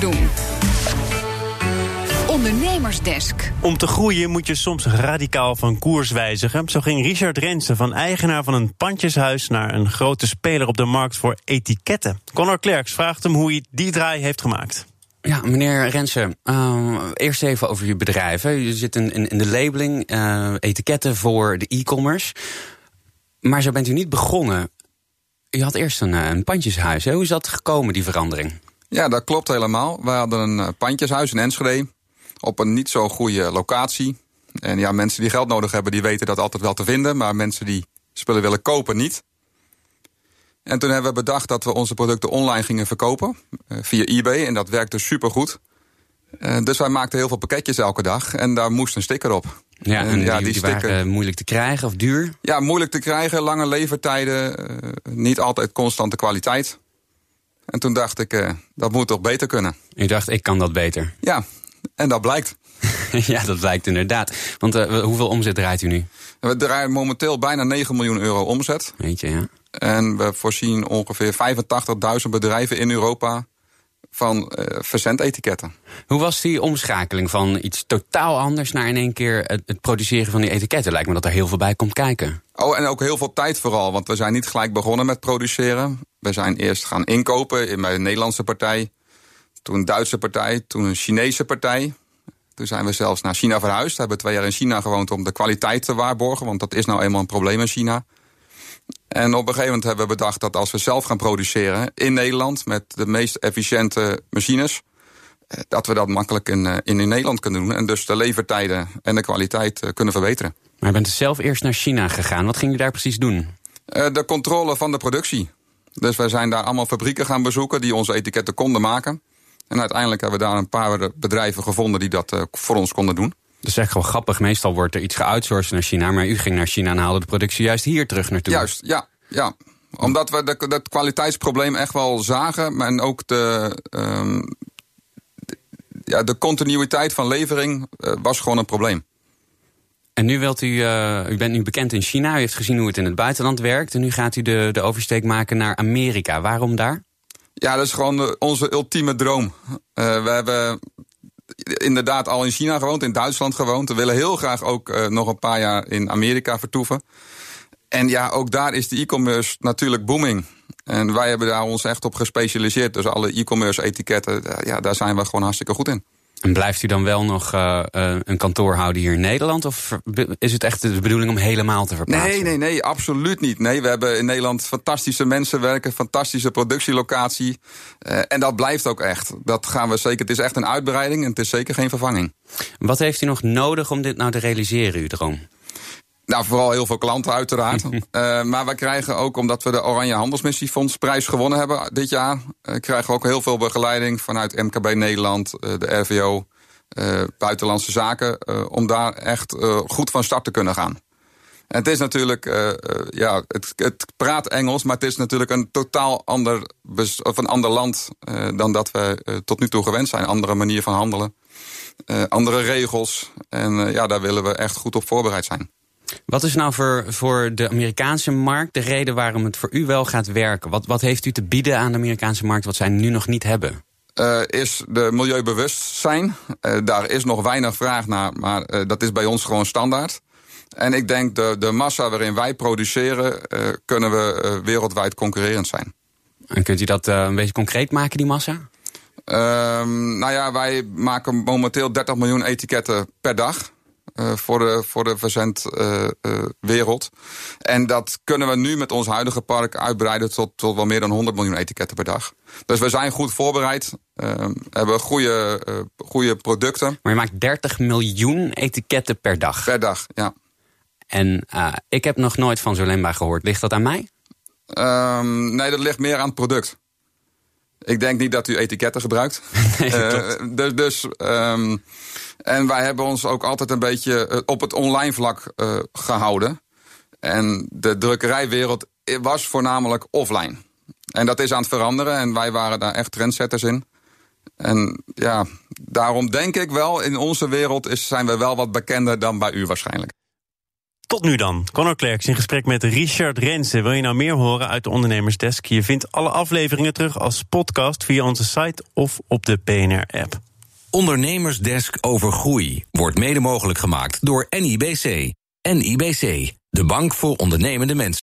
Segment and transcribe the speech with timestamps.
[0.00, 0.28] zaken doen.
[2.26, 3.52] Ondernemersdesk.
[3.60, 6.68] Om te groeien moet je soms radicaal van koers wijzigen.
[6.68, 10.84] Zo ging Richard Rensen van eigenaar van een pandjeshuis naar een grote speler op de
[10.84, 12.18] markt voor etiketten.
[12.34, 14.86] Conor Klerks vraagt hem hoe hij die draai heeft gemaakt.
[15.20, 18.42] Ja, meneer Rensen, uh, eerst even over je bedrijf.
[18.42, 18.50] Hè.
[18.50, 22.34] Je zit in, in, in de labeling, uh, etiketten voor de e-commerce.
[23.40, 24.70] Maar zo bent u niet begonnen.
[25.50, 27.04] U had eerst een, een pandjeshuis.
[27.04, 27.12] Hè?
[27.12, 28.52] Hoe is dat gekomen, die verandering?
[28.88, 30.00] Ja, dat klopt helemaal.
[30.02, 31.86] We hadden een pandjeshuis in Enschede
[32.40, 34.16] op een niet zo goede locatie.
[34.60, 37.16] En ja, mensen die geld nodig hebben, die weten dat altijd wel te vinden.
[37.16, 39.22] Maar mensen die spullen willen kopen, niet.
[40.62, 43.36] En toen hebben we bedacht dat we onze producten online gingen verkopen.
[43.68, 44.46] Uh, via eBay.
[44.46, 45.58] En dat werkte supergoed.
[46.38, 48.34] Uh, dus wij maakten heel veel pakketjes elke dag.
[48.34, 49.62] En daar moest een sticker op.
[49.70, 52.32] Ja, en, en ja, die, die, die sticker, waren moeilijk te krijgen of duur?
[52.40, 53.42] Ja, moeilijk te krijgen.
[53.42, 54.70] Lange levertijden.
[55.10, 56.78] Niet altijd constante kwaliteit.
[57.66, 59.76] En toen dacht ik, dat moet toch beter kunnen.
[59.94, 61.14] U dacht, ik kan dat beter?
[61.20, 61.44] Ja,
[61.94, 62.56] en dat blijkt.
[63.32, 64.32] ja, dat blijkt inderdaad.
[64.58, 66.06] Want uh, hoeveel omzet draait u nu?
[66.40, 68.94] We draaien momenteel bijna 9 miljoen euro omzet.
[68.96, 69.48] Weet je, ja.
[69.70, 73.46] En we voorzien ongeveer 85.000 bedrijven in Europa
[74.16, 75.74] van uh, verzendetiketten.
[76.06, 80.32] Hoe was die omschakeling van iets totaal anders naar in één keer het, het, produceren
[80.32, 80.92] van die etiketten?
[80.92, 82.42] Lijkt me dat er heel veel bij komt kijken.
[82.54, 86.00] Oh, en ook heel veel tijd vooral, want we zijn niet gelijk begonnen met produceren.
[86.18, 88.90] We zijn eerst gaan inkopen bij een Nederlandse partij.
[89.62, 91.94] Toen een Duitse partij, toen een Chinese partij.
[92.54, 93.94] Toen zijn we zelfs naar China verhuisd.
[93.94, 96.46] We hebben twee jaar in China gewoond om de kwaliteit te waarborgen.
[96.46, 98.04] Want dat is nou eenmaal een probleem in China.
[99.16, 102.12] En op een gegeven moment hebben we bedacht dat als we zelf gaan produceren in
[102.12, 104.82] Nederland met de meest efficiënte machines,
[105.46, 107.72] eh, dat we dat makkelijk in, eh, in, in Nederland kunnen doen.
[107.72, 110.54] En dus de levertijden en de kwaliteit eh, kunnen verbeteren.
[110.78, 112.46] Maar je bent dus zelf eerst naar China gegaan.
[112.46, 113.46] Wat ging je daar precies doen?
[113.86, 115.50] De controle van de productie.
[115.92, 119.22] Dus wij zijn daar allemaal fabrieken gaan bezoeken die onze etiketten konden maken.
[119.68, 123.32] En uiteindelijk hebben we daar een paar bedrijven gevonden die dat voor ons konden doen.
[123.60, 124.40] Dat is echt gewoon grappig.
[124.40, 126.10] Meestal wordt er iets geoutsourced naar China.
[126.10, 128.52] Maar u ging naar China en haalde de productie juist hier terug naartoe.
[128.52, 129.08] Juist, ja.
[129.28, 129.54] ja.
[129.96, 132.80] Omdat we dat kwaliteitsprobleem echt wel zagen.
[132.80, 134.56] En ook de, um,
[135.34, 135.58] de,
[136.04, 139.04] ja, de continuïteit van levering uh, was gewoon een probleem.
[140.12, 142.36] En nu wilt u, uh, u bent nu bekend in China.
[142.36, 143.94] U heeft gezien hoe het in het buitenland werkt.
[143.94, 146.40] En nu gaat u de, de oversteek maken naar Amerika.
[146.40, 147.04] Waarom daar?
[147.54, 149.42] Ja, dat is gewoon onze ultieme droom.
[149.94, 150.78] Uh, we hebben
[151.74, 153.88] inderdaad al in China gewoond, in Duitsland gewoond.
[153.88, 157.02] We willen heel graag ook uh, nog een paar jaar in Amerika vertoeven.
[157.88, 160.44] En ja, ook daar is de e-commerce natuurlijk booming.
[160.84, 162.94] En wij hebben daar ons echt op gespecialiseerd.
[162.94, 166.04] Dus alle e-commerce etiketten, ja, daar zijn we gewoon hartstikke goed in.
[166.40, 169.64] En blijft u dan wel nog uh, uh, een kantoor houden hier in Nederland?
[169.64, 169.98] Of
[170.38, 172.30] is het echt de bedoeling om helemaal te verplaatsen?
[172.30, 173.58] Nee, nee, nee, absoluut niet.
[173.58, 177.58] Nee, we hebben in Nederland fantastische mensen werken, fantastische productielocatie.
[178.08, 179.32] Uh, en dat blijft ook echt.
[179.44, 180.18] Dat gaan we zeker.
[180.18, 182.34] Het is echt een uitbreiding en het is zeker geen vervanging.
[182.78, 185.40] Wat heeft u nog nodig om dit nou te realiseren, uw droom?
[186.26, 187.82] Nou, vooral heel veel klanten uiteraard.
[187.84, 187.90] uh,
[188.52, 192.34] maar we krijgen ook, omdat we de Oranje Handelsmissiefonds prijs gewonnen hebben dit jaar...
[192.34, 196.46] Uh, krijgen we ook heel veel begeleiding vanuit MKB Nederland, uh, de RVO,
[197.38, 198.38] Buitenlandse Zaken...
[198.70, 199.56] om daar echt
[199.86, 200.98] goed van start te kunnen gaan.
[201.66, 202.44] En het is natuurlijk,
[203.08, 204.82] ja, het, het, praat Engels...
[204.82, 206.62] maar het is natuurlijk een totaal ander,
[207.22, 208.08] of een ander land...
[208.56, 210.24] dan dat we tot nu toe gewend zijn.
[210.24, 211.34] Andere manier van handelen,
[212.28, 213.32] andere regels.
[213.48, 215.70] En ja, daar willen we echt goed op voorbereid zijn.
[216.26, 220.04] Wat is nou voor, voor de Amerikaanse markt de reden waarom het voor u wel
[220.04, 220.70] gaat werken?
[220.70, 223.42] Wat, wat heeft u te bieden aan de Amerikaanse markt wat zij nu nog niet
[223.42, 223.84] hebben?
[224.20, 226.36] Uh, is de milieubewustzijn.
[226.60, 230.20] Uh, daar is nog weinig vraag naar, maar uh, dat is bij ons gewoon standaard.
[230.76, 233.40] En ik denk de, de massa waarin wij produceren,
[233.84, 235.94] kunnen we wereldwijd concurrerend zijn.
[236.46, 238.68] En kunt u dat een beetje concreet maken, die massa?
[239.24, 243.70] Ehm, nou ja, wij maken momenteel 30 miljoen etiketten per dag.
[244.20, 247.10] Uh, voor de, voor de verzendwereld.
[247.12, 247.18] Uh,
[247.68, 251.00] uh, en dat kunnen we nu met ons huidige park uitbreiden tot, tot wel meer
[251.00, 252.32] dan 100 miljoen etiketten per dag.
[252.66, 253.92] Dus we zijn goed voorbereid.
[254.14, 255.60] Ehm, hebben goede,
[255.96, 256.98] goede producten.
[257.02, 259.64] Maar je maakt 30 miljoen etiketten per dag?
[259.64, 260.34] Per dag, ja.
[261.06, 261.46] En
[261.88, 263.42] ik heb nog nooit van Zolemba gehoord.
[263.42, 264.08] Ligt dat aan mij?
[264.74, 266.78] Um, nee, dat ligt meer aan het product.
[267.78, 269.42] Ik denk niet dat u etiketten gebruikt.
[269.78, 271.82] Nee, dus dus um,
[272.36, 276.60] en wij hebben ons ook altijd een beetje op het online vlak uh, gehouden.
[277.20, 278.86] En de drukkerijwereld
[279.22, 280.54] was voornamelijk offline.
[281.12, 283.84] En dat is aan het veranderen en wij waren daar echt trendsetters in.
[284.56, 289.18] En ja, daarom denk ik wel, in onze wereld is, zijn we wel wat bekender
[289.18, 290.12] dan bij u waarschijnlijk.
[291.06, 291.66] Tot nu dan.
[291.72, 293.82] Conor Clerks in gesprek met Richard Rensen.
[293.82, 295.66] Wil je nou meer horen uit de Ondernemersdesk?
[295.66, 300.38] Je vindt alle afleveringen terug als podcast via onze site of op de PNR-app.
[300.90, 305.32] Ondernemersdesk over groei wordt mede mogelijk gemaakt door NIBC.
[305.72, 308.14] NIBC, de bank voor ondernemende mensen.